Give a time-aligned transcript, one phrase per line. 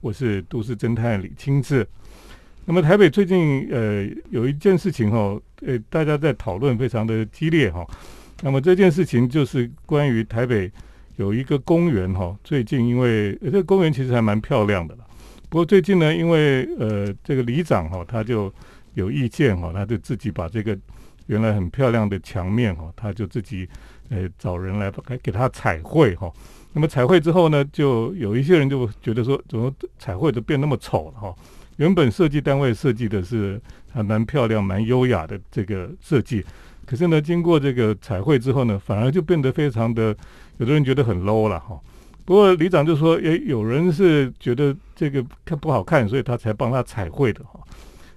[0.00, 1.86] 我是都市侦探李清志。
[2.64, 7.86] 那么台北最近呃有一件事情哈，呃大家在讨论非常的激烈哈。
[8.42, 10.70] 那么这件事情就是关于台北
[11.16, 15.04] 有一个公园哈，最近因为呃这个公园其实还蛮漂亮的了，
[15.48, 18.52] 不过最近呢，因为呃这个里长哈他就
[18.94, 20.78] 有意见哈，他就自己把这个
[21.26, 23.68] 原来很漂亮的墙面哈，他就自己
[24.10, 26.30] 呃找人来给给他彩绘哈。
[26.78, 29.68] 那么彩绘之后呢，就有一些人就觉得说，怎么
[29.98, 31.34] 彩绘都变那么丑了哈？
[31.74, 36.44] 原本设计单位设计的是还蛮漂亮、蛮优雅的这个设计，
[36.86, 40.16] 可是呢，经过这个彩绘之后呢，反而就变得非常的，
[40.58, 41.76] 有的人觉得很 low 了哈。
[42.24, 47.58] 不过李长就说，也，有人是觉得这个看不好看，所以他才帮他彩绘的哈。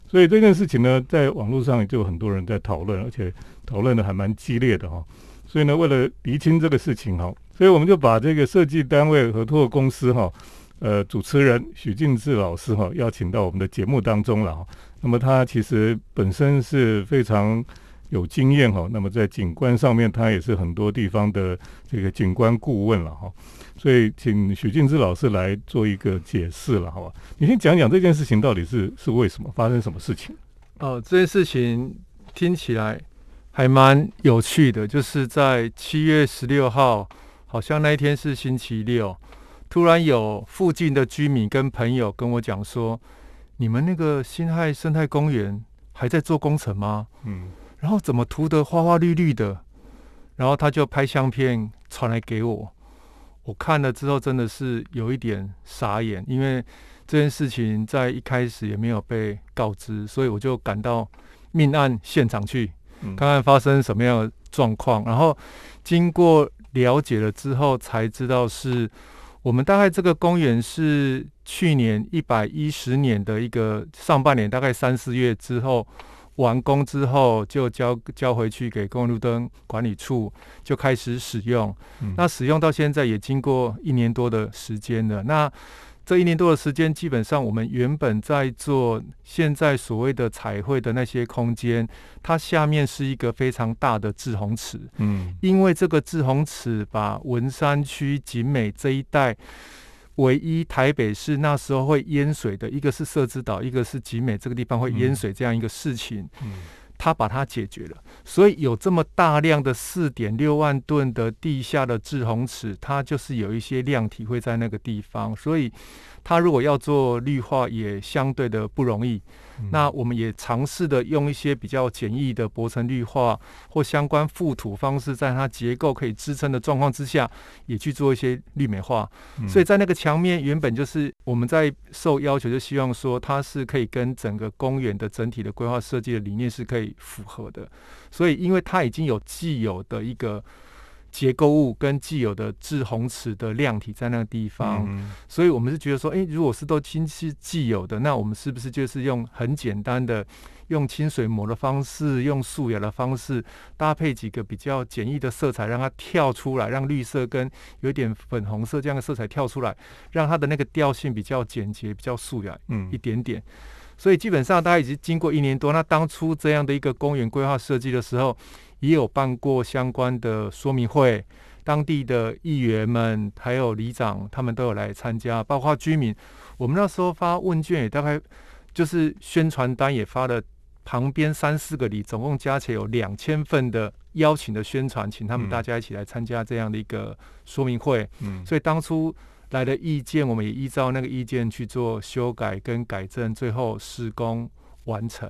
[0.07, 3.33] 所以这件事情呢，在网络上就有很多人在讨论，而且
[3.65, 5.03] 讨论的还蛮激烈的哈。
[5.47, 7.33] 所以呢，为了厘清这个事情哈。
[7.55, 10.31] 所以我们就把这个设计单位合作公司哈，
[10.79, 14.65] 呃，主持人许敬志老师哈，邀请到我们的节目当中了哈。
[15.01, 17.63] 那么他其实本身是非常
[18.09, 23.31] 有经验哈，那么在景观上面他也是很多地方的这个景观顾问了哈。
[23.77, 27.13] 所以请许敬志老师来做一个解释了，好吧？
[27.37, 30.35] 你先讲讲这件事情到底是是为什么发生什么事情？
[30.79, 31.95] 哦，这件事情
[32.33, 32.99] 听起来
[33.51, 37.07] 还蛮有趣的，就是在七月十六号。
[37.51, 39.13] 好像那一天是星期六，
[39.69, 42.97] 突然有附近的居民跟朋友跟我讲说
[43.59, 47.49] ：“你们那个辛亥生态公园还在做工程吗？”嗯，
[47.79, 49.65] 然后怎么涂得花花绿绿的？
[50.37, 52.71] 然后他就拍相片传来给我，
[53.43, 56.63] 我看了之后真的是有一点傻眼，因为
[57.05, 61.05] 这件事情在一开始也没有被告知，所以我就赶到
[61.51, 62.71] 命案现场去
[63.01, 65.37] 看看发生什么样的状况，然后
[65.83, 66.49] 经过。
[66.71, 68.89] 了解了之后才知道，是
[69.41, 75.85] 我们大概这个公园是去年一百一十年的一个上半年，大概三四月之后
[76.35, 80.31] 完工之后，就交交回去给公路灯管理处，
[80.63, 81.75] 就开始使用。
[82.15, 85.23] 那使用到现在也经过一年多的时间了。
[85.23, 85.51] 那
[86.05, 91.87] 这一年多的时间，基本上我们原本在做现在所谓的彩绘的那些空间，
[92.21, 94.79] 它下面是一个非常大的滞洪池。
[94.97, 99.35] 嗯，因为这个滞洪池把文山区景美这一带
[100.15, 106.27] 唯一台北市那时候会淹水的一个是社子岛，一个是景美这个地方会淹水这样一个事情。
[106.43, 106.51] 嗯。
[107.03, 115.71] 他把它解决了，所以有这么大量的四点六万吨的地下的滞洪池，它就是有一些量体会在那个地方，所以
[116.23, 119.19] 它如果要做绿化，也相对的不容易。
[119.71, 123.39] 那我们也尝试的用一些比较简易的薄层绿化
[123.69, 127.29] 或相关覆土方式，在它结构可以支撑的状况之下，
[127.65, 129.09] 也去做一些绿美化。
[129.47, 137.69] 所以在那个墙面原本就是我们在受要求，就希望说它是可以跟整个公园的整体的规划设计的理念是可以符合的。
[138.09, 140.43] 所以因为它已经有既有的一个。
[141.11, 144.87] 结构物跟既有的制红池的量体在那个地方，
[145.27, 150.25] 所以我们是觉得说，哎，如果是都亲是既有的，那我们是不是就是用很简单的
[150.69, 153.43] 用清水膜的方式，用素雅的方式
[153.75, 157.49] 搭配几个比较简易的色彩，让它跳出来，让绿色跟
[157.81, 159.75] 有点粉红色这样的色彩跳出来，
[160.11, 163.43] 让它的那个调性比较简洁、比较素雅，嗯，一点点。
[163.97, 168.35] 所以基本上大家已经经过一年多，那当初这样的一个公园规划设计的时候。
[168.81, 171.25] 也有办过相关的说明会，
[171.63, 176.13] 当地的议员们还有里长，他们都有来参加，包括居民。
[176.57, 178.19] 我们那时候发问卷也大概
[178.73, 180.41] 就是宣传单也发了，
[180.83, 188.07] 旁边三四个里，总共加起来有两千份的邀请的宣传，请他们大家一起来参加这样的一个说明会。
[188.21, 189.15] 嗯，所以当初
[189.51, 194.49] 来的意见，我们也依照那个意见去做修改跟改正，最后施工
[194.85, 195.29] 完成。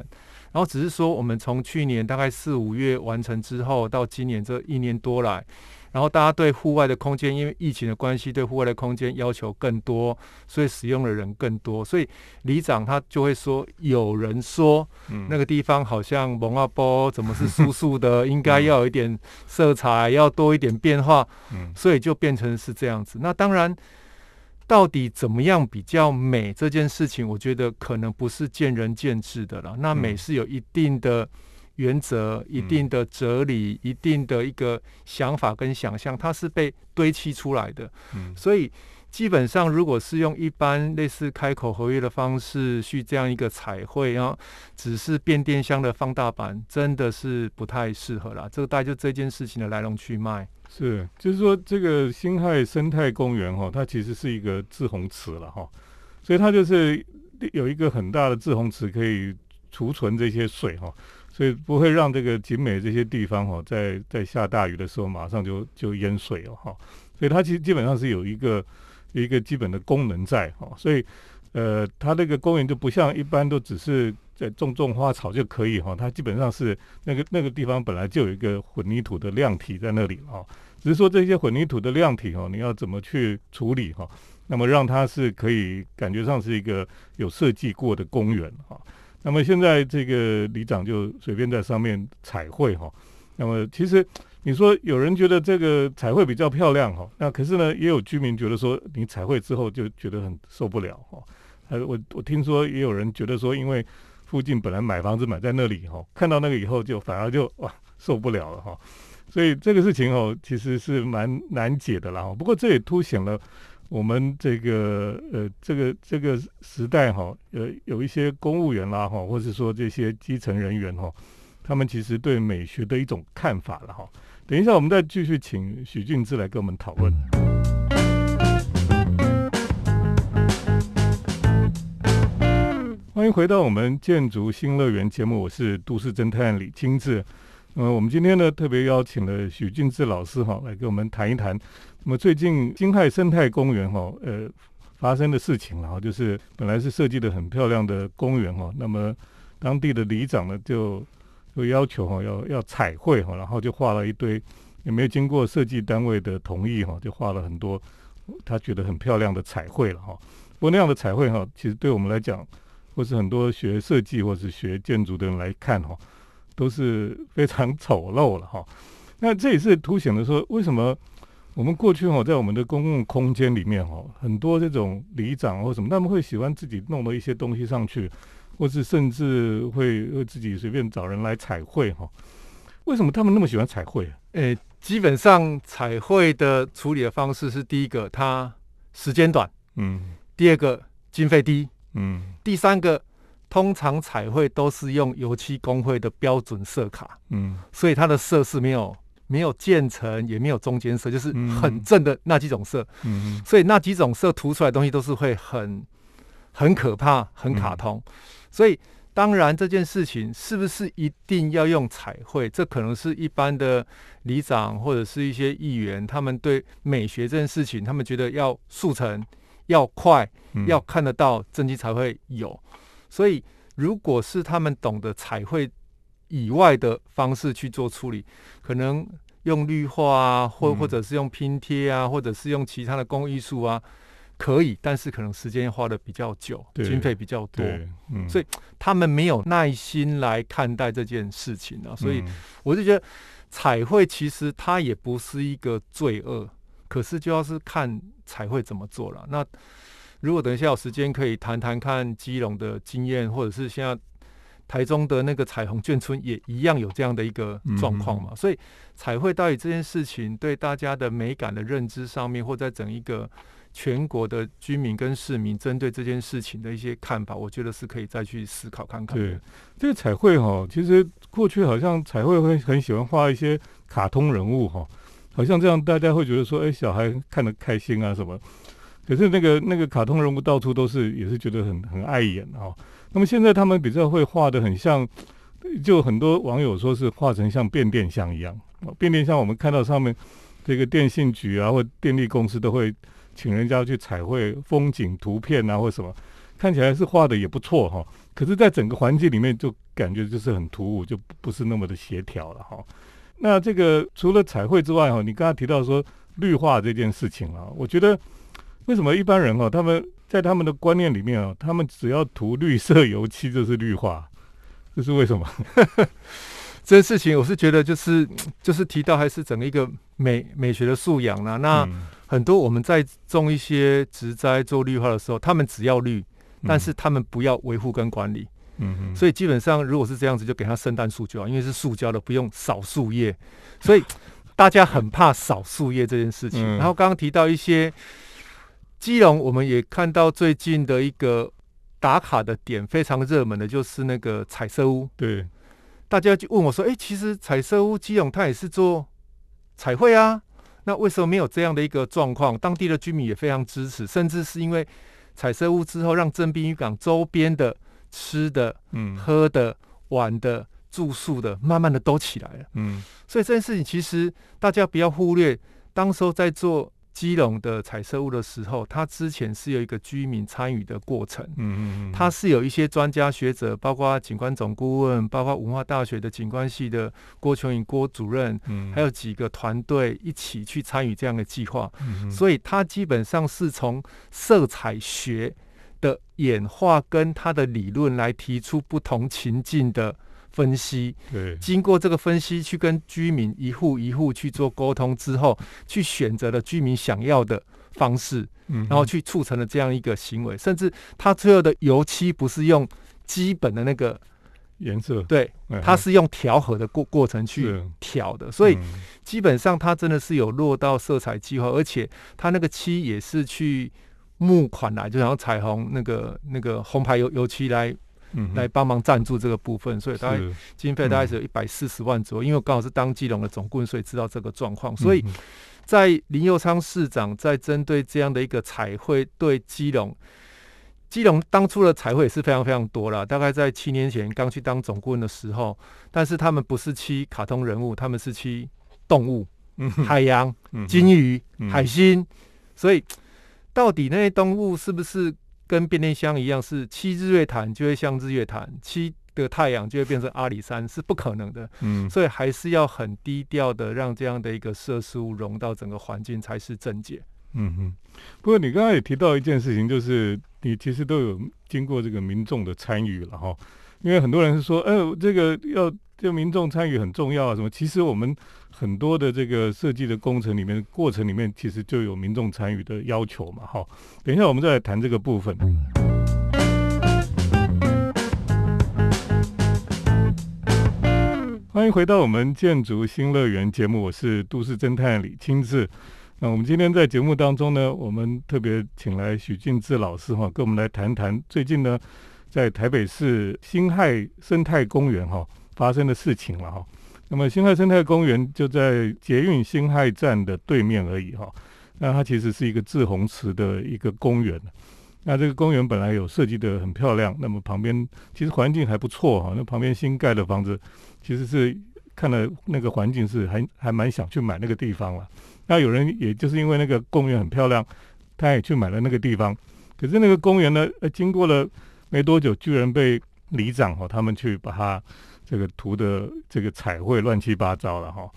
[0.52, 5.44] 然后只是说，我们从去年大概四五月完成之后，到今年这一年多来，
[5.92, 10.18] 然后大家对户外的空间，因为疫情的关系，对户外的空间要求更多，
[10.48, 11.86] 所以使用的人更多。
[11.86, 12.08] 所以
[12.44, 14.88] 里长他就会说，有人说，
[15.30, 19.18] 那个地方好像蒙阿波怎么是素素的，应该要有一点
[19.48, 21.26] 色彩，要多一点变化，
[21.76, 23.20] 所以就变成是这样子。
[23.22, 23.76] 那当然。
[24.72, 29.76] 到底怎么样比较美这件事情，我觉得可能不是见仁见智的了。
[29.78, 31.28] 那美是有一定的
[31.76, 37.92] 原则、一定的哲理、一定的一个想法跟想象，它是被堆砌出来的。
[38.16, 38.72] 嗯，所以
[39.12, 44.38] 基本上，如果是用一般类似开口合约的方式去这样一个彩绘，然后
[44.76, 48.50] 只是变电箱的放大版，真的是不太适合了。
[48.50, 50.48] 这个大概就这件事情的来龙去脉。
[50.70, 55.70] 是，就是说这个辛亥生态公园哈，它其实是一个滞洪池了哈。
[56.24, 57.06] 所以它就是
[57.52, 59.36] 有一个很大的滞洪池可以
[59.70, 60.90] 储存这些水哈，
[61.30, 66.74] 所以不会让这个景美这些地方哈，在在下大雨的时候马上就就淹水了哈。
[67.20, 68.66] 所以它其实基本上是有一个
[69.12, 71.06] 一个基本的功能在哈，所以
[71.54, 80.46] 呃，它那个公园就不像一般都只是在种种花草就可以哈，它基本上是那个那个地方本来就有一个混凝土的量体在那里哈。
[80.80, 84.10] 只是说这些混凝土的量体哈，你要怎么去处理哈？
[84.48, 86.88] 那么让它是可以感觉上是一个
[87.18, 88.80] 有设计过的公园哈。
[89.22, 92.92] 那么现在这个里长就随便在上面彩绘哈。
[93.36, 94.06] 那么其实
[94.44, 101.22] 你说有人觉得这个彩绘比较漂亮哈，那可是呢也有居民觉得说你彩绘之后就觉得很受不了哈。
[101.70, 103.86] 呃，我我听说也有人觉得说，因为
[104.26, 108.78] 附近本来买房子买在那里哈，看到那个以后就反而就哇受不了了哈。
[109.30, 112.34] 所以这个事情哦，其实是蛮难解的啦。
[112.38, 113.40] 不过这也凸显了
[113.90, 121.10] 我们这个呃，这个这个时代哈，呃，有一些公务员啦哈，或者说这些基层人员哈，
[121.64, 124.10] 他们其实对美学的一种看法了哈。
[124.52, 127.10] 等一下，我们再继续请许俊志来跟我们讨论。
[133.14, 137.24] 欢迎回到我们建筑新乐园节目，我是都市侦探李清志。
[137.76, 141.58] 那么我们今天呢，特别邀请了许俊志老师哈，来跟我们谈一谈。
[142.04, 144.50] 那么最近金海生态公园哈，呃，
[144.98, 149.16] 发生的事情，了哈就是本来是设计的很漂亮的公园哈，那么
[149.60, 151.02] 当地的里长呢，就
[151.56, 154.42] 就要求哈，要要彩绘哈，然后就画了一堆，
[154.84, 157.82] 也没有经过设计单位的同意哈，就画了很多
[158.44, 160.18] 他觉得很漂亮的彩绘了哈。
[160.60, 162.46] 不过那样的彩绘哈，其实对我们来讲，
[162.96, 165.98] 或是很多学设计或是学建筑的人来看哈。
[166.54, 168.64] 都是非常丑陋了哈，
[169.20, 170.96] 那这也是凸显了说，为什么
[171.56, 178.12] 我们过去哈，在我们的公共空间里面哈，很多这种里长或什么，他们会喜欢自己弄了一些东西上去，
[178.62, 182.08] 或是甚至会会自己随便找人来彩绘哈。
[182.84, 184.08] 为什么他们那么喜欢彩绘？
[184.34, 188.54] 诶，基本上彩绘的处理的方式是第一个，它
[188.94, 189.98] 时间短，嗯；
[190.38, 190.80] 第二个
[191.12, 193.02] 经费低，嗯；第三个。
[193.50, 198.96] 通常彩绘都是用油漆工会的标准色卡，嗯，所以它的色是没有
[199.28, 205.86] 没有渐层，也没有中间色，就是很正的那几种色，嗯，所以那几种色涂出来东西都是会很
[206.54, 208.02] 很可怕、很卡通。
[208.52, 208.78] 所以
[209.14, 213.86] 当然这件事情是不是一定要用彩绘，这可能是一般的
[214.24, 219.26] 里长或者是一些议员，他们对美学这件事情，他们觉得要速成、
[219.68, 220.30] 要快、
[220.68, 222.58] 要看得到，真迹才会有。
[223.10, 223.44] 所以，
[223.76, 225.70] 如果是他们懂得彩绘
[226.30, 228.26] 以外的方式去做处理，
[228.62, 229.06] 可能
[229.44, 233.82] 用绿化啊，或或者是用拼贴啊，或者是用其他的工艺术啊，
[234.42, 237.64] 可以，但是可能时间花的比较久，经费比较多，
[238.12, 238.46] 嗯，所以
[238.80, 241.96] 他们没有耐心来看待这件事情啊。
[241.96, 242.24] 所以，
[242.64, 243.06] 我就觉得
[243.52, 246.50] 彩绘其实它也不是一个罪恶，
[246.88, 249.24] 可是就要是看彩绘怎么做了。
[249.30, 249.46] 那
[250.22, 253.96] 如果等一下有时间，可以谈谈看基隆的经验，或者是现在
[254.68, 258.34] 台中的那个彩虹眷村也一样有这样的一个状况嘛？
[258.36, 258.58] 所以
[258.96, 263.30] 彩绘到底这件事情对大家的美感的认知上面，或在整一个
[263.74, 269.18] 全国的居民跟市民针对这件事情的一些看法，我觉得是可以再去思考看看。
[269.18, 269.40] 对，
[269.78, 274.88] 这个彩绘哈，其实过去好像彩绘会很喜欢画一些卡通人物哈，
[275.34, 278.40] 好像这样大家会觉得说，哎，小孩看得开心啊什么。
[279.08, 282.72] 可是那个那个卡通人物到处都是，也是觉得很很碍眼啊。
[283.12, 285.08] 那么现在他们比较会画的很像，
[285.84, 288.58] 就很多网友说是画成像变电箱一样。
[288.98, 290.16] 变电箱我们看到上面
[290.64, 292.94] 这个电信局啊或电力公司都会
[293.36, 296.14] 请人家去彩绘风景图片啊或什么，
[296.58, 298.06] 看起来是画的也不错哈。
[298.34, 302.78] 可是，在整个环境里面就感觉就是很突兀，就不是那么的协调了哈。
[303.38, 306.04] 那这个除了彩绘之外哈，你刚才提到说
[306.36, 308.20] 绿化这件事情啊，我觉得。
[308.86, 314.28] 为什么一般人哦，他们在他们的观念里面哦，他们只要涂绿色油漆就是绿化，
[314.96, 315.48] 这是为什么？
[316.92, 318.28] 这件事情我是觉得就是
[318.62, 321.56] 就是提到还是整个一个美美学的素养啦。
[321.56, 321.88] 那
[322.28, 326.22] 很多我们在种一些植栽做绿化的时候，他们只要绿，
[326.68, 328.46] 但是他们不要维护跟管理。
[328.80, 329.16] 嗯嗯。
[329.16, 333.34] 所以基本上如果是这样子，就给它圣诞树就好，因为是塑胶的，不用扫树叶。
[333.80, 334.04] 所以
[334.58, 336.62] 大家很怕扫树叶这件事情。
[336.78, 337.94] 然后刚刚提到一些。
[339.00, 341.52] 基隆，我们也看到最近的一个
[342.00, 345.10] 打卡的点非常热门的，就是那个彩色屋。
[345.16, 345.48] 对，
[346.12, 349.08] 大家就问我说：“哎，其实彩色屋基隆它也是做
[349.78, 350.42] 彩绘啊，
[350.84, 354.86] 那为什么没有这样的一个状况？”当地的居民也非常支持，甚至是因为
[355.36, 357.74] 彩色屋之后，让正滨渔港周边的
[358.12, 359.74] 吃的、嗯喝的、
[360.10, 362.66] 玩的、住宿的，慢慢的都起来了。
[362.74, 365.58] 嗯所以这件事情其实大家不要忽略，
[365.94, 371.46] 当时候在做基隆的彩色屋的时候，它之前是有一个居民参与的过程。
[371.58, 381.92] 嗯嗯，它是有一些专家学者，包括景观总顾问，包括文化大学的景观系的郭琼颖郭主任，嗯还有几个团队一起去参与这样的计划。
[382.02, 384.02] 嗯所以它基本上是从
[384.32, 385.54] 色彩学
[386.00, 390.16] 的演化跟它的理论来提出不同情境的
[390.52, 391.16] 分析。
[391.32, 397.62] 对，经过这个分析，去跟居民一户一户去做沟通之后，去选择了居民想要的
[397.94, 400.58] 方式，嗯然后去促成了这样一个行为。
[400.58, 402.88] 甚至他最后的油漆不是用
[403.26, 404.20] 基本的那个，
[404.80, 405.82] 颜色，对，嗯。
[405.82, 408.84] 它是用调和的过过程去调的，所以嗯。
[409.24, 413.92] 基本上它真的是有落到色彩计划，而且它那个漆也是去
[414.38, 417.98] 募款来，就想要彩虹那个那个红牌油油漆来嗯
[418.56, 420.42] 来帮忙赞助这个部分，所以大概
[420.76, 424.96] 经费大概是有一百四十万左右，因为我刚好是当基隆的总顾问，所以知道这个状况。
[424.98, 425.34] 所以嗯
[425.84, 430.16] 在林佑昌市长在针对这样的一个彩绘对基隆，
[431.10, 435.78] 基隆当初的彩绘也是非常非常多了，大概在七年前刚去当总顾问的时候，
[436.10, 438.70] 但是他们不是漆卡通人物，他们是漆
[439.08, 439.46] 动物、
[439.78, 442.26] 嗯海洋、嗯金鱼、嗯海星，
[442.76, 443.04] 所以
[443.74, 445.34] 到底那些动物是不是
[445.72, 451.70] 跟变电箱一样，是七日月潭就会像日月潭，七的太阳就会变成阿里山，是不可能的。
[451.80, 457.24] 嗯所以还是要很低调的让这样的一个设施物融到整个环境才是正解。
[457.54, 457.96] 嗯哼，
[458.42, 463.56] 不过你刚刚也提到一件事情，就是你其实都有经过这个民众的参与了哈，
[464.04, 467.70] 因为很多人是说，哎、这个要这民众参与很重要啊，什么？
[467.70, 468.36] 其实我们
[468.72, 473.86] 很多的这个设计的工程里面过程里面，其实就有民众参与的要求嘛，哈。
[474.24, 475.56] 等一下我们再来谈这个部分。
[481.70, 485.88] 欢迎回到我们建筑新乐园节目，我是都市侦探李清志。
[486.40, 492.00] 那我们今天在节目当中呢，我们特别请来许俊志老师哈，跟我们来谈谈最近呢，
[492.52, 496.86] 在台北市辛亥生态公园哈发生的事情了哈。
[497.30, 501.50] 那么辛亥生态公园就在捷运辛亥站的对面而已哈。
[501.98, 504.60] 那它其实是一个滞洪池的一个公园。
[505.24, 509.54] 那这个公园本来有设计的很漂亮，那么旁边其实环境还不错哈。
[509.56, 510.78] 那旁边新盖的房子，
[511.22, 511.78] 其实是
[512.16, 515.26] 看了那个环境是还还蛮想去买那个地方了。
[515.68, 517.86] 那有人也就是因为那个公园很漂亮，
[518.36, 519.56] 他也去买了那个地方。
[519.96, 521.66] 可是那个公园呢，呃，经过了
[522.12, 525.02] 没多久，居然被里长哈、他们去把它
[525.44, 528.30] 这个涂的这个彩绘乱七八糟了哈、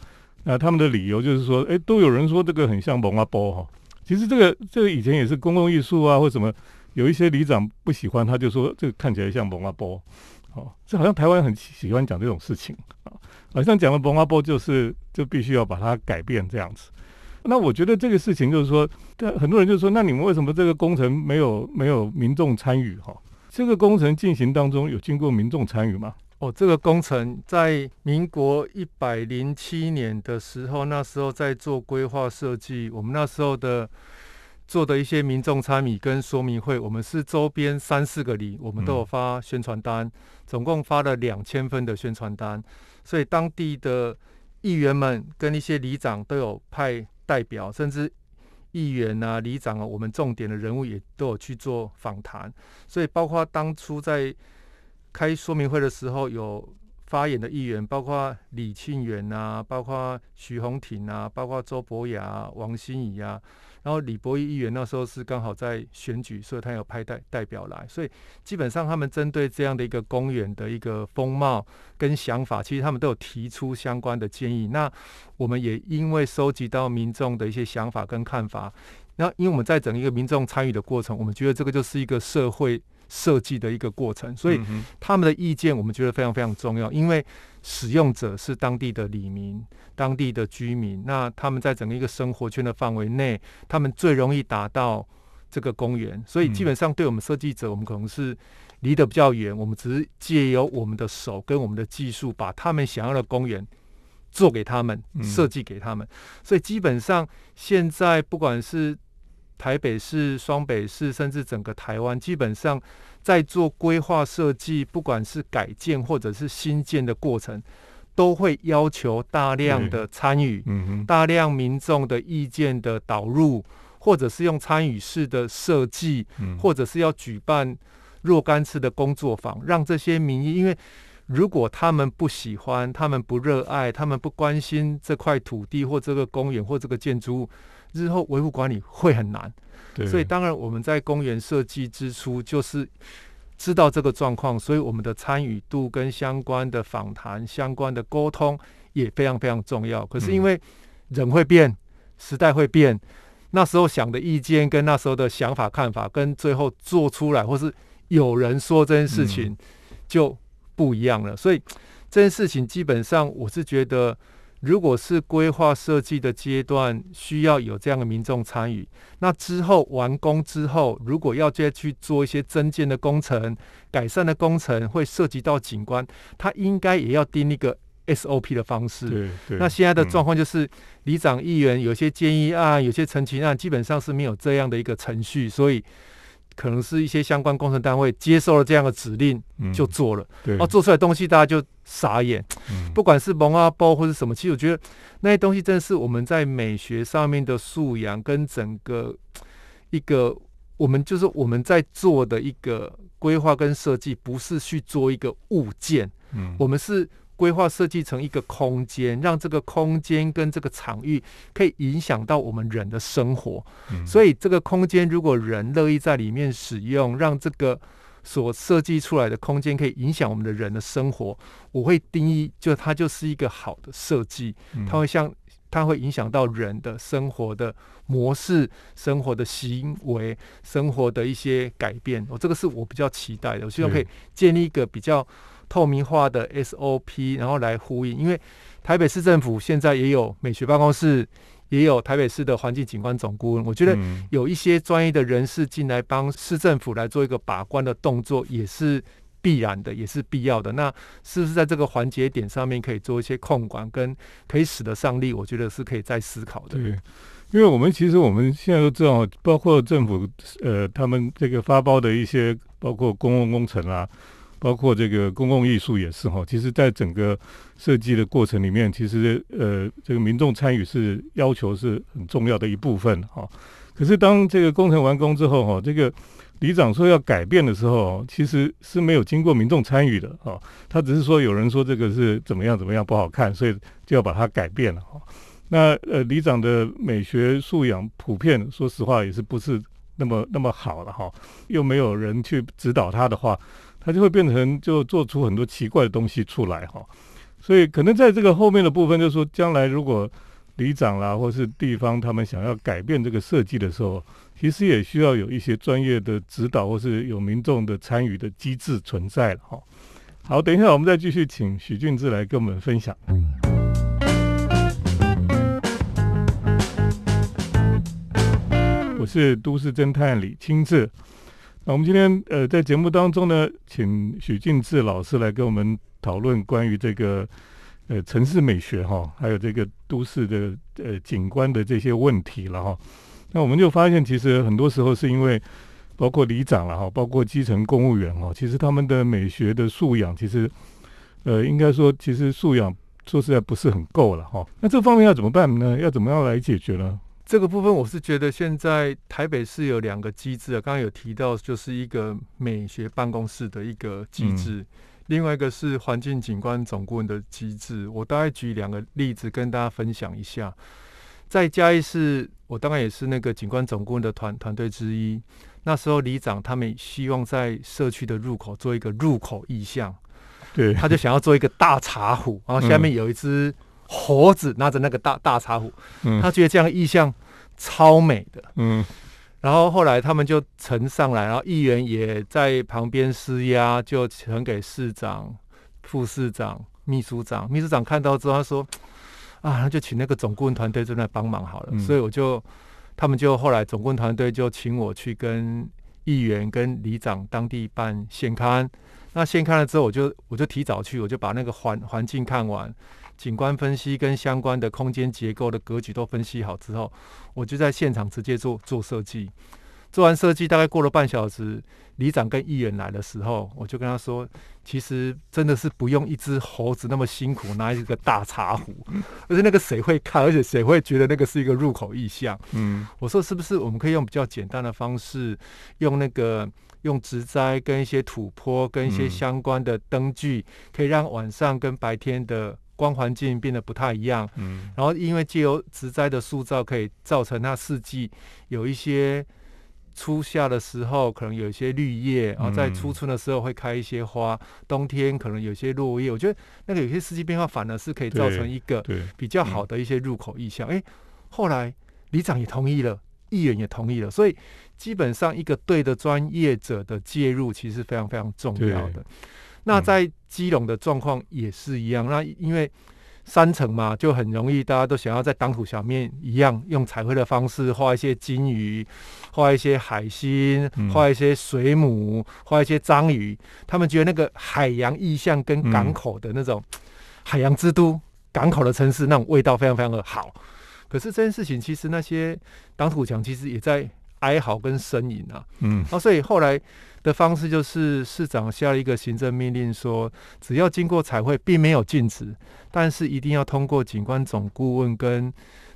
[0.44, 3.66] 那他们的理由就是说，哎，都有人说这个很像蒙阿波哈。
[4.02, 6.52] 其实这个这个以前也是公共艺术啊，或什么，
[6.94, 10.00] 有一些里长不喜欢，他就说这个看起来像蒙阿波。
[10.54, 13.12] 哦，这好像台湾很喜欢讲这种事情啊，
[13.52, 16.90] 好像讲了蒙阿波就是就必须要把它改变这样子。
[17.42, 23.12] 那我觉得这个事情就是说，但很多人就说，那你们为什么这个工程没有没有民众参与哈？
[23.54, 26.12] 这个工程进行当中有经过民众参与吗？
[26.40, 33.88] 哦，这个工程在民国一百零七年的时候，那时候在做规划设计，我们那时候的
[34.66, 40.10] 做的一些民众参与跟说明会，我们是周边三四个里，我们都有发宣传单，
[40.44, 42.60] 总共发了两千份的宣传单，
[43.04, 44.16] 所以当地的
[44.62, 48.12] 议员们跟一些里长都有派代表，甚至
[48.74, 52.52] 议员啊、里长啊，我们重点的人物也都有去做访谈，
[52.88, 54.34] 所以包括当初在
[55.12, 56.68] 开说明会的时候有
[57.06, 63.40] 发言的议员，包括李庆元啊，包括徐宏庭啊，包括周伯雅、王心怡啊，
[63.84, 68.10] 然后李博义议员那时候是刚好在选举，所以他有派代代表来，所以
[68.42, 71.64] 基本上他们针对这样的一个公园的一个风貌
[71.98, 74.68] 跟想法，其实他们都有提出相关的建议。
[74.68, 74.90] 那
[75.36, 78.72] 我们也因为收集到民众的一些想法跟看法，
[79.16, 84.58] 那因为我们在整一个民众参与的过程，我们觉得这个就是一个社会设计的一个过程，所以
[84.98, 87.24] 他们的意见我们觉得非常非常重要，因为
[87.66, 95.04] 使用者是当地的里民、当地的居民，那他们在整个一个生活圈的范围内，他们最容易达到
[95.50, 98.36] 这个公园，所以基本上对我们设计者，我们可能是
[98.80, 103.66] 离得比较远，我们只是借由我们的手跟我们的技术，把他们想要的公园
[104.30, 105.24] 做给他们，嗯。
[105.24, 106.06] 设计给他们，
[106.42, 108.94] 所以基本上现在不管是
[109.56, 112.78] 台北市、双北市，甚至整个台湾，基本上
[113.24, 117.60] 在做规划设计，不管是改建或者是新建的过程，
[118.14, 120.62] 都会要求大量的参与、
[121.06, 123.64] 大量民众的意见的导入，
[123.98, 126.58] 或者是用参与式的设计，嗯。
[126.58, 127.74] 或者是要举办
[128.20, 130.76] 若干次的工作坊，让这些民意，因为
[131.26, 137.50] 如果他们不喜欢，他们不热爱，他们不关心这块土地或这个公园或这个建筑物，
[137.94, 139.50] 日后维护管理会很难。
[139.94, 142.86] 对，所以当然我们在公园设计之初就是。
[143.56, 148.58] 知道这个状况，所以我们的参与度跟相关的访谈、相关的沟通
[148.94, 150.04] 也非常非常重要。
[150.06, 150.60] 可是因为
[151.10, 151.74] 人会变，
[152.18, 153.00] 时代会变，
[153.52, 157.72] 那时候想的意见跟那时候的想法看法，跟最后做出来或是
[158.08, 159.56] 有人说这件事情
[160.08, 160.36] 就
[160.74, 161.36] 不一样了。
[161.36, 161.62] 所以
[162.10, 164.18] 这件事情基本上我是觉得。
[164.64, 173.54] 如果是规划设计的阶段，需要有这样的民众参与，那之后完工之后，如果要再去做一些增建的工程、
[173.90, 176.06] 改善的工程，会涉及到景观，
[176.38, 179.08] 它应该也要定一个 SOP 的方式。
[179.08, 179.58] 对对。
[179.58, 180.68] 那现在的嗯状况就是，
[181.04, 185.84] 里长、议员有些建议案、有些陈情案，基本上是没有这样的一个程序，所以
[186.56, 189.72] 可能是一些相关工程单位接受了这样的指令嗯。
[189.72, 190.56] 就做了，对。
[190.58, 192.44] 哦，做出来的东西大家就傻眼。
[192.70, 192.90] 嗯。
[192.94, 194.80] 不管是蒙阿包或是什么，其实我觉得
[195.20, 199.14] 那些东西真的是我们在美学上面的素养跟整个
[199.90, 200.36] 一个
[200.76, 206.54] 我们就是我们在做的一个规划跟设计，不是去做一个物件，嗯。
[206.58, 211.22] 我们是规划设计成一个空间，让这个空间跟这个场域
[211.52, 213.64] 可以影响到我们人的生活。
[213.92, 214.06] 嗯。
[214.06, 217.80] 所以这个空间如果人乐意在里面使用，让这个
[218.22, 221.36] 所设计出来的空间可以影响我们的人的生活，
[221.72, 224.86] 我会定义就它就是一个好的设计，嗯。
[224.86, 225.32] 它会像
[225.70, 227.74] 它会影响到人的生活的
[228.06, 232.24] 模式、生活的行为、生活的一些改变。
[232.30, 235.26] 我、这个是我比较期待的，我希望可以建立一个比较
[235.74, 238.40] 透明化的 SOP，然后来呼应，因为
[238.80, 241.26] 台北市政府现在也有美学办公室，
[241.70, 249.02] 也有台北市的环境景观总顾问，我觉得嗯有一些专业的人士进来帮市政府来做一个把关的动作，也是
[249.42, 250.70] 必然的，也是必要的。
[250.70, 255.32] 那是不是在这个环节点上面可以做一些控管，跟可以使得上力？
[255.32, 256.78] 我觉得是可以再思考的。
[256.78, 256.96] 对，
[257.50, 260.28] 因为我们其实我们现在都知道，包括政府
[260.62, 264.08] 呃他们这个发包的一些，包括公共工程啊，
[264.64, 266.42] 包括这个公共艺术也是哈。
[266.46, 267.38] 其实，在整个
[267.76, 273.46] 设计的过程里面，其实呃这个民众参与是要求是很重要的一部分哈。
[273.94, 276.10] 可是当这个工程完工之后哈，这个
[276.60, 280.58] 里长说要改变的时候，其实是没有经过民众参与的哈。
[280.88, 285.20] 他只是说有人说这个是怎么样怎么样不好看，所以就要把它改变了哈。
[285.68, 289.78] 那呃，里长的美学素养普遍，说实话也是不是
[290.16, 291.30] 那么那么好了哈，
[291.66, 293.58] 又没有人去指导他的话，
[294.04, 297.04] 他就会变成就做出很多奇怪的东西出来哈。
[297.58, 300.30] 所以可能在这个后面的部分，就是说将来如果
[300.76, 304.22] 里长啦或是地方他们想要改变这个设计的时候，
[304.60, 309.78] 其实也需要有一些专业的指导，或是有民众的参与的机制存在了哈。
[310.42, 313.16] 好，等一下我们再继续请许俊志来跟我们分享。
[319.18, 321.08] 我是都市侦探李清志。
[321.86, 327.46] 那我们今天呃在节目当中呢，请许静志老师来跟我们讨论关于这个
[328.08, 332.98] 呃城市美学哈，还有这个都市的呃景观的这些问题了哈。
[333.52, 335.60] 那我们就发现，其实很多时候是因为
[336.16, 340.70] 包括里长了哈，包括基层公务员哈，其实他们的美学的素养，其实
[341.42, 342.94] 呃应该说其实素养
[343.26, 344.66] 说实在不是很够了哈。
[344.80, 345.98] 那这方面要怎么办呢？
[346.00, 347.20] 要怎么样来解决呢？
[347.44, 354.84] 这个部分我是觉得现在台北市有两个机制啊，刚刚有提到就是一个美学办公室的一个机制，
[355.26, 358.08] 另外一个是环境景观总顾问的机制。
[358.08, 360.74] 我大概举两个例子跟大家分享一下。
[361.46, 365.40] 在嘉义市，我当然也是那个景观总顾问的团团队之一。
[365.82, 370.12] 那时候里长他们希望在社区的入口做一个入口意向，
[370.72, 373.72] 对，他就想要做一个大茶壶，然后下面有一只
[374.14, 377.32] 猴子拿着那个大大茶壶，嗯他觉得这样意象
[377.76, 378.62] 超美的。
[378.76, 379.04] 嗯
[379.60, 385.56] 然后后来他们就呈上来，然后议员也在旁边施压，就呈给市长、
[386.02, 387.66] 副市长、秘书长。
[387.70, 388.86] 秘书长看到之后，他说
[389.62, 391.88] ：“啊，那就请那个总顾问团队在那帮忙好了。
[391.92, 392.62] 嗯所以我就，
[393.16, 395.88] 他们就后来总顾问团队就请我去跟
[396.24, 398.88] 议员、跟里长当地办现刊。
[399.32, 402.94] 那现刊了之后，我就我就提早去，我就把那个环环境看完，
[403.36, 407.12] 景观分析跟相关的空间结构的格局都分析好之后，
[407.54, 409.50] 我就在现场直接做做设计。
[410.12, 411.82] 做完设计大概过了半小时，
[412.16, 414.48] 里长跟议员来的时候，我就跟他说，
[414.84, 418.94] 其实真的是不用一只猴子那么辛苦拿一个大茶壶，
[419.48, 422.56] 而且那个谁会看，而且谁会觉得那个是一个入口意象？
[422.74, 425.58] 嗯我说是不是我们可以用比较简单的方式，
[425.98, 426.70] 用那个
[427.02, 434.48] 用植栽跟一些土坡跟一些嗯相关的灯具，可以让晚上跟白天的光环境变得不太一样。
[434.56, 438.30] 嗯然后因为借由植栽的塑造，可以造成它四季
[438.68, 439.44] 有一些
[440.14, 446.30] 初夏的时候可能有一些绿叶，然后在嗯初春的时候会开一些花，冬天可能有些落叶。
[446.30, 449.04] 我觉得那个有些四季变化反而是可以造成一个，
[449.36, 450.86] 比较好的一些入口意向。
[450.86, 451.02] 哎、
[451.50, 451.92] 后来
[452.30, 453.18] 里长也同意了，
[453.50, 454.56] 议员也同意了，所以
[454.96, 459.24] 基本上一个对的专业者的介入，其实非常非常重要的。
[459.84, 462.90] 那在基隆的状况也是一样，那因为
[463.44, 469.06] 山城嘛，就很容易大家都想要在当土小面一样，用彩绘的方式画一些金鱼，
[469.52, 473.56] 画一些海星嗯，画一些水母，画一些章鱼。
[473.86, 476.82] 他们觉得那个海洋意象跟港口的那种
[477.44, 478.18] 海洋之都、
[478.50, 480.50] 港口的城市那种味道非常非常的好。
[481.06, 482.58] 可是这件事情，其实那些
[482.96, 484.08] 当土墙其实也在
[484.44, 485.64] 哀嚎跟呻吟啊。
[485.80, 486.80] 嗯啊，所以后来
[487.22, 490.30] 的方式就是市长下了一个行政命令说，
[490.60, 492.54] 只要经过彩绘，并没有禁止，
[492.90, 495.52] 但是一定要通过景观总顾问跟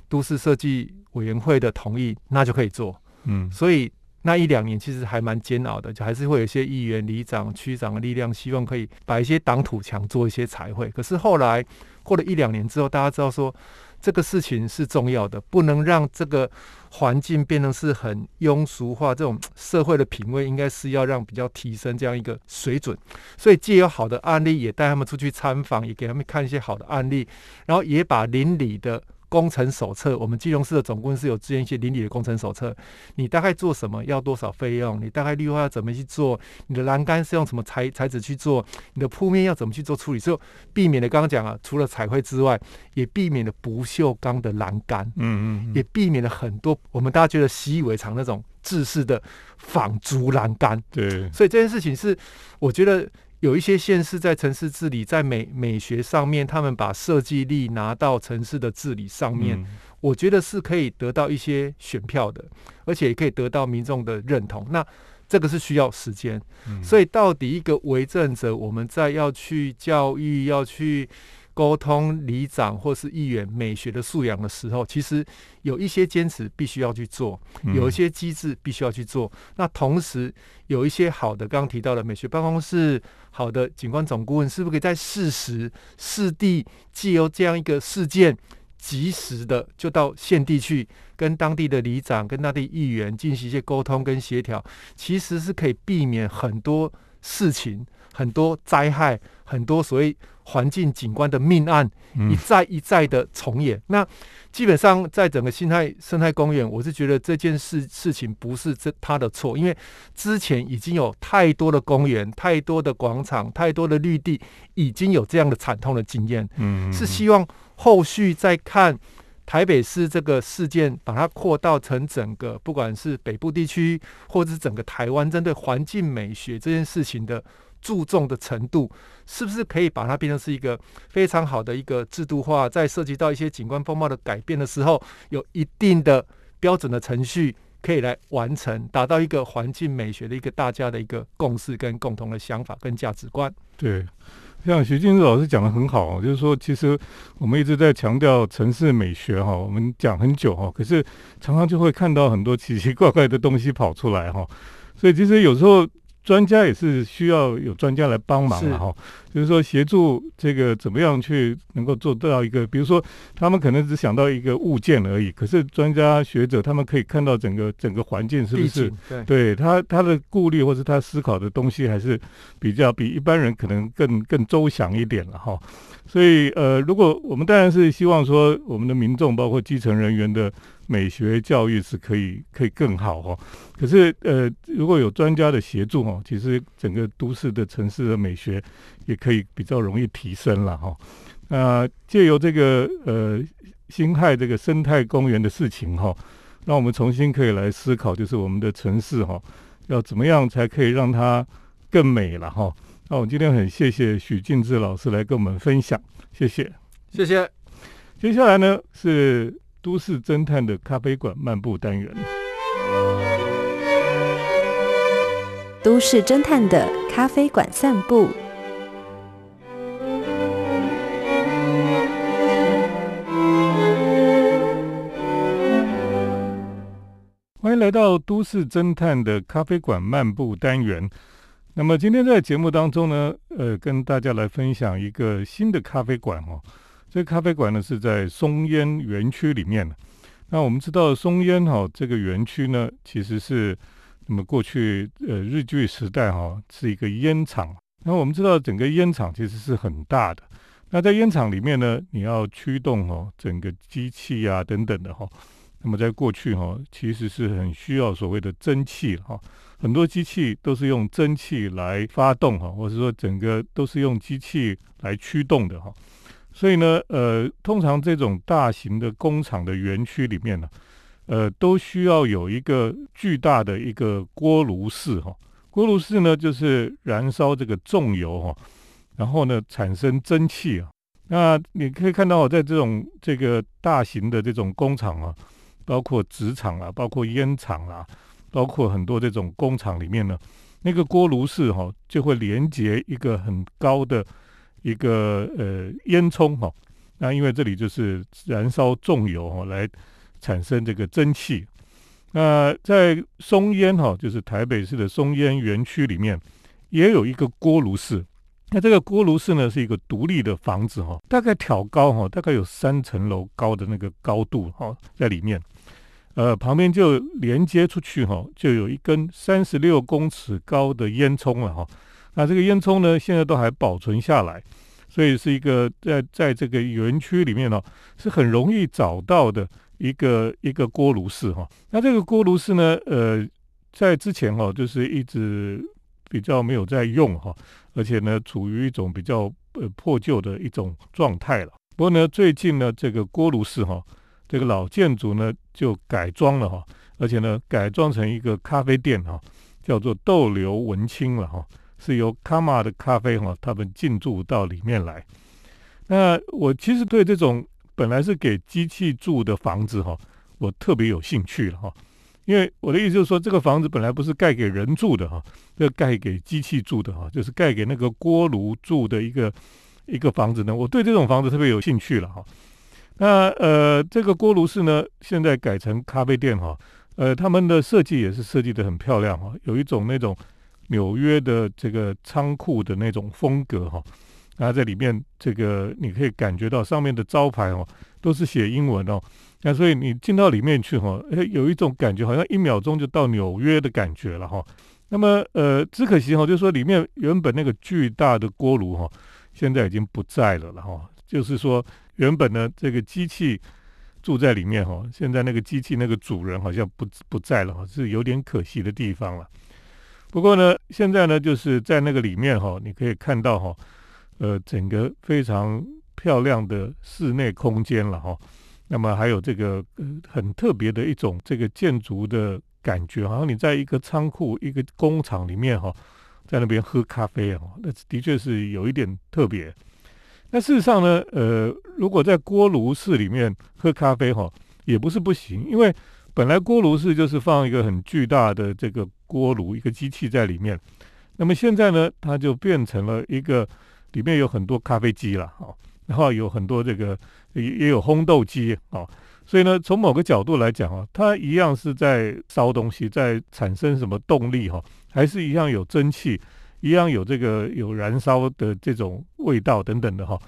[0.07, 2.99] 都市设计委员会的同意，那就可以做。
[3.25, 3.91] 嗯所以
[4.23, 10.89] 那一两年其实还蛮煎熬的，就还是会有一些议员、里长、区长的力量，希望可以把一些挡土墙做一些彩绘。
[10.89, 11.63] 可是后来
[12.03, 13.53] 过了一两年之后，大家知道说
[14.01, 16.49] 这个事情是重要的，不能让这个
[16.91, 22.97] 环境变成是很庸俗化，这种社会的品味应该是要让比较提升这样一个水准。
[23.37, 27.27] 所以既有好的案例，也带他们出去参访，也给他们看一些好的案例，
[27.65, 29.01] 然后也把邻里的。
[29.29, 32.75] 工程手册，我们基隆市的总顾问是有支援一些邻里的工程手册，
[33.15, 34.99] 你大概做什么要多少费用？
[34.99, 36.37] 你大概绿化要怎么去做？
[36.67, 38.65] 你的栏杆是用什么材材质去做？
[38.95, 40.19] 你的铺面要怎么去做处理？
[40.19, 40.39] 所以
[40.73, 42.59] 避免了刚刚讲啊，除了彩绘之外，
[42.95, 49.21] 也避免了不锈钢的栏杆，嗯嗯，也避免了很多我们大家觉得习以为常那种制式的
[49.57, 50.81] 仿竹栏杆。
[50.89, 52.17] 对，所以这件事情是，
[52.57, 53.07] 我觉得
[53.39, 59.65] 有一些县市在城市治理、在美美学上面，他们把设计力拿到城市的治理上面，嗯
[60.01, 62.43] 我觉得是可以得到一些选票的，
[62.85, 64.65] 而且也可以得到民众的认同。
[64.69, 64.85] 那
[65.27, 71.07] 这个是需要时间，嗯所以到底一个为政者，我们在要去教育、要去
[71.59, 75.25] 沟通里长或是议员美学的素养的时候，其实
[75.63, 79.29] 有一些坚持必须要去做，嗯有一些机制必须要去做。
[79.57, 80.33] 那同时
[80.67, 88.37] 有一些好的，刚刚提到的美学办公室、好的景观总顾问，是不是可以在适时、适地，借由这样一个事件，
[88.77, 94.63] 及时的就到现地去，跟当地的里长、跟当地议员进行一些沟通跟协调，
[94.95, 100.15] 其实是可以避免很多事情、很多灾害、很多所谓
[100.49, 103.81] 环境景观的命案嗯一再一再的重演。
[103.87, 104.05] 那
[104.51, 109.77] 基本上在整个 sinh 态生态公园，我是觉得这件事事情不是这他的错，因为
[110.15, 114.39] 之前已经有太多的公园、太多的广场、太多的绿地，
[114.73, 116.47] 已经有这样的惨痛的经验。
[116.57, 118.97] 嗯是希望后续再看
[119.45, 127.43] 台北市这个事件，把它扩大成整个，不管是北部地区，或者是整个台湾，针对环境美学这件事情的
[127.81, 128.89] 注重的程度，
[129.25, 136.25] 是不是可以把它变成是一个非常好的一个制度化，在涉及到一些景观风貌的改变的时候，有一定的
[136.59, 137.55] 标准的程序。
[137.81, 143.49] 可以来完成，达到一个环境美学的一个大家的一个共识跟共同的想法跟价值观。
[143.77, 144.05] 对，
[144.65, 146.99] 像徐静茹老师讲的很好，就是说，其实
[147.37, 151.01] 我们一直在强调城市美学哈，我们讲很久哈，可是
[151.39, 154.45] 常常就会看到很多奇奇怪怪的东西跑出来哈，
[154.97, 155.87] 所以其实有时候
[156.29, 158.69] 专家也是需要有专家来帮忙是。
[158.69, 158.95] 了哈，
[159.33, 163.03] 就是说协助这个怎么样去能够做到一个，比如说
[163.35, 169.23] 他们可能只想到一个物件而已，可是专家学者他们可以看到整个整个环境是不是对。
[169.23, 172.19] 对他他的顾虑或是他思考的东西，还是
[172.59, 175.57] 比较比一般人可能更更周详一点了哈。
[176.05, 180.53] 所以呃，如果我们当然是希望说，我们的民众包括基层人员的
[180.91, 183.37] 美学教育是可以可以更好哈。
[183.77, 188.61] 可是呃，如果有专家的协助哈，其实整个都市的城市的美学
[189.05, 190.97] 也可以比较容易提升了哈。
[191.49, 193.39] 那借由这个呃
[193.89, 196.15] 辛亥这个生态公园的事情哈，
[196.65, 199.39] 让我们重新可以来思考，就是我们的城市哈，
[199.87, 201.45] 要怎么样才可以让它
[201.91, 202.73] 更美了哈。
[203.09, 206.01] 那我今天很谢谢许敬志老师来跟我们分享，
[206.33, 206.71] 谢谢。
[207.11, 207.47] 谢谢。
[208.19, 212.13] 接下来呢是都市侦探的咖啡馆漫步单元。
[215.81, 218.27] 都市侦探的咖啡馆散步。
[227.61, 231.09] 欢迎来到都市侦探的咖啡馆漫步单元。
[231.73, 236.59] 那么今天在节目当中呢，呃，跟大家来分享一个新的咖啡馆哦。
[237.09, 239.89] 这个咖啡馆呢是在松烟园区里面。
[240.49, 243.77] 那我们知道松烟哈这个园区呢，其实是
[244.27, 247.75] 那么过去呃日据时代哈是一个烟厂。
[248.03, 250.43] 那我们知道整个烟厂其实是很大的。
[250.91, 255.27] 那在烟厂里面呢，你要驱动哦整个机器啊等等的哈。
[255.81, 259.39] 那么在过去哈，其实是很需要所谓的蒸汽哈，
[259.79, 265.93] 很多机器都是用蒸汽来发动哈，或者说整个都是用机器来驱动的哈。
[266.51, 270.67] 所以呢，呃，通常这种大型的工厂的园区里面呢，
[271.27, 275.35] 呃，都需要有一个巨大的一个锅炉室哈。
[275.69, 278.55] 锅炉室呢，就是燃烧这个重油哈，
[279.17, 280.89] 然后呢产生蒸汽啊。
[281.27, 285.33] 那你可以看到，在这种这个大型的这种工厂啊。
[285.85, 288.05] 包括纸厂啊，包括烟厂啊，
[288.51, 290.37] 包括很多这种工厂里面呢，
[290.83, 294.23] 那个锅炉室哈，就会连接一个很高的
[294.81, 296.71] 一个呃烟囱哈。
[297.17, 299.87] 那因为这里就是燃烧重油哈，来
[300.39, 301.65] 产生这个蒸汽。
[302.31, 306.39] 那在松烟哈，就是台北市的松烟园区里面，
[306.89, 308.23] 也有一个锅炉室。
[308.71, 315.59] 那这个锅炉室呢，是一个独立的房子哈，大概挑高哈，大概有三层楼高的那个高度哈，在里面。
[316.35, 321.87] 呃，旁边就连接出去哈，就有一根三十六公尺高的烟囱了哈。
[322.35, 324.63] 那这个烟囱呢，现在都还保存下来，
[325.07, 327.81] 所以是一个在在这个园区里面呢，
[328.17, 331.67] 是很容易找到的一个一个锅炉室哈。
[331.91, 333.47] 那这个锅炉室呢，呃，
[333.91, 335.83] 在之前哈，就是一直
[336.29, 337.55] 比较没有在用哈，
[337.93, 341.73] 而且呢，处于一种比较呃破旧的一种状态了。
[341.95, 344.03] 不过呢，最近呢，这个锅炉室哈。
[344.51, 346.83] 这个老建筑呢，就改装了哈，
[347.19, 349.39] 而且呢，改装成一个咖啡店哈，
[349.83, 351.63] 叫做逗留文青了哈，
[351.99, 355.23] 是由卡玛的咖啡哈，他们进驻到里面来。
[356.07, 360.17] 那我其实对这种本来是给机器住的房子哈，
[360.57, 361.93] 我特别有兴趣了哈，
[362.45, 365.43] 因为我的意思就是说，这个房子本来不是盖给人住的哈，
[365.77, 369.53] 这盖给机器住的哈，就是盖给那个锅炉住的一个
[370.05, 372.43] 一个房子呢，我对这种房子特别有兴趣了哈。
[373.17, 376.75] 那呃，这个锅炉室呢，现在改成咖啡店哈。
[377.17, 380.33] 呃，他们的设计也是设计的很漂亮哈，有一种那种
[380.89, 384.03] 纽约的这个仓库的那种风格哈。
[384.57, 387.87] 然后在里面，这个你可以感觉到上面的招牌哦，
[388.21, 389.19] 都是写英文哦。
[389.61, 394.63] 那所以你进到里面去哈，哎，有一种感觉，好像一秒钟就到纽约的感觉了哈。
[395.07, 399.09] 那么呃，只可惜哈，就是说里面原本那个巨大的锅炉哈，
[399.53, 401.09] 现在已经不在了了哈。
[401.25, 401.83] 就是说。
[402.19, 403.57] 原本呢，这个机器
[404.21, 409.47] 住在里面哈，现在那个机器那个主人好像不不在了哈，是有点可惜的地方了。
[410.31, 413.75] 不过呢，现在呢，就是在那个里面哈，你可以看到哈，
[414.37, 415.83] 呃，整个非常
[416.15, 418.37] 漂亮的室内空间了哈。
[418.87, 419.83] 那么还有这个
[420.27, 425.93] 很特别的一种这个建筑的感觉，好像你在一个仓库、一个工厂里面哈，
[426.47, 429.73] 在那边喝咖啡哦，那的确是有一点特别。
[430.51, 434.51] 那事实上呢，呃，如果在锅炉室里面喝咖啡哈，
[434.85, 435.93] 也不是不行，因为
[436.33, 440.77] 本来锅炉室就是放一个很巨大的这个锅炉，一个机器在里面。
[441.37, 443.65] 那么现在呢，它就变成了一个
[444.13, 445.71] 里面有很多咖啡机了，哈，
[446.07, 447.15] 然后有很多这个
[447.53, 449.05] 也也有烘豆机啊，
[449.45, 456.41] 所以呢，从某个角度来讲啊，它一样是在烧东西，在产生什么动力哈，还是一样有蒸汽。
[456.81, 460.39] 一样有这个有燃烧的这种味道等等的哈，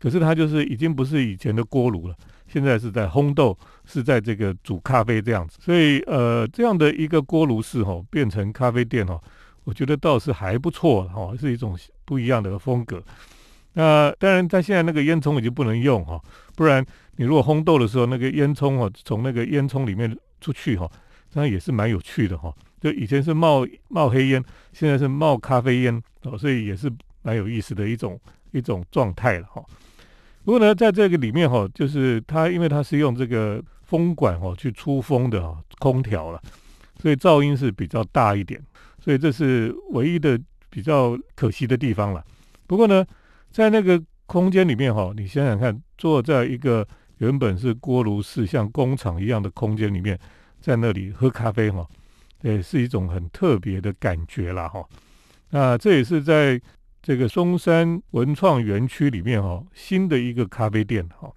[0.00, 2.16] 可是它就是已经不是以前的锅炉了，
[2.48, 9.22] 现在是在烘豆，是在这个煮咖啡这样子，所以呃这样的一个锅炉室哈变成咖啡店吼，
[9.64, 13.02] 我觉得倒是还不错哈，是一种不一样的风格。
[13.74, 16.20] 那当然在现在那个烟囱已经不能用哈，
[16.54, 16.84] 不然
[17.16, 20.90] 你如果烘豆的时候那个烟囱哈从那个烟囱里面出去哈，
[21.34, 22.52] 那也是蛮有趣的哈。
[22.80, 26.90] 就以前是冒冒黑烟，现在是冒咖啡烟哦，所以也是
[27.22, 28.18] 蛮有意思的一种
[28.52, 29.62] 一种状态了哈。
[30.44, 36.42] 不过呢，在这个里面哈，就是它因为它是用这个风管哦去出风的哦空调了，
[37.00, 38.62] 所以噪音是比较大一点，
[38.98, 42.24] 所以这是唯一的比较可惜的地方了。
[42.66, 43.04] 不过呢，
[43.50, 46.86] 在那个空间里面哈，你想想看，坐在一个
[47.18, 50.18] 原本是锅炉室像工厂一样的空间里面，
[50.60, 51.86] 在那里喝咖啡哈。
[52.42, 54.84] 也是一种很特别的感觉了哈。
[55.50, 56.60] 那这也是在
[57.02, 61.32] 这个松山文创园区里面哈，新的一个咖啡店哈，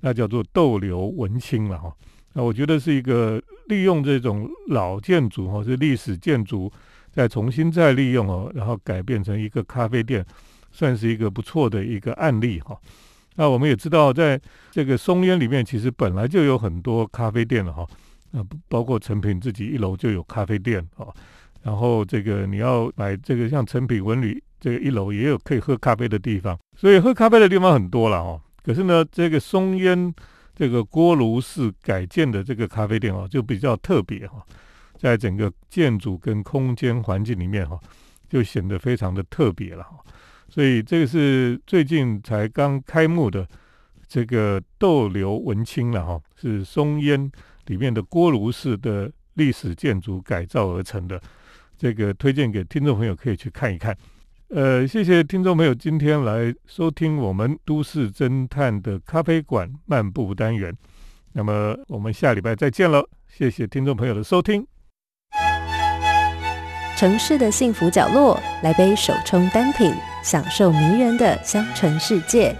[0.00, 1.94] 那叫做逗留文青了哈。
[2.32, 6.70] 那我觉得是一个利用这种老建筑哈，是历史建筑，
[7.12, 10.24] 再重新再利用哦，然后改变成一个咖啡店，
[10.70, 12.78] 算是一个不错的一个案例哈。
[13.36, 17.86] 那我们也知道，在这个松烟里面，其实本来就有很多咖啡店了哈。
[18.30, 21.08] 那包括成品自己一楼就有咖啡店啊，
[21.62, 28.40] 然后这个你要买这个像成品文旅这个一楼也有可以喝咖啡的地方，所以喝咖啡的地方很多了哦。
[28.62, 30.12] 可是呢，这个松烟
[30.54, 34.44] 这个锅炉式改建的这个咖啡店哦，就比较特别哈，
[34.96, 37.78] 在整个建筑跟空间环境里面哈，
[38.28, 39.98] 就显得非常的特别了哈。
[40.48, 43.46] 所以这个是最近才刚开幕的
[44.08, 47.30] 这个逗留文青了哈，是松烟。
[47.66, 51.20] 里面的锅炉式的历史建筑改造而成的，
[51.78, 53.96] 这个推荐给听众朋友可以去看一看。
[54.52, 60.76] 呃，谢谢听众朋友今天来收听我们都市侦探的咖啡馆漫步单元。
[61.32, 64.66] 那么我们下礼拜再见了，谢谢听众朋友的收听。
[66.96, 72.56] 城市的幸福角落，来杯手冲单品，享受迷人的香醇世界。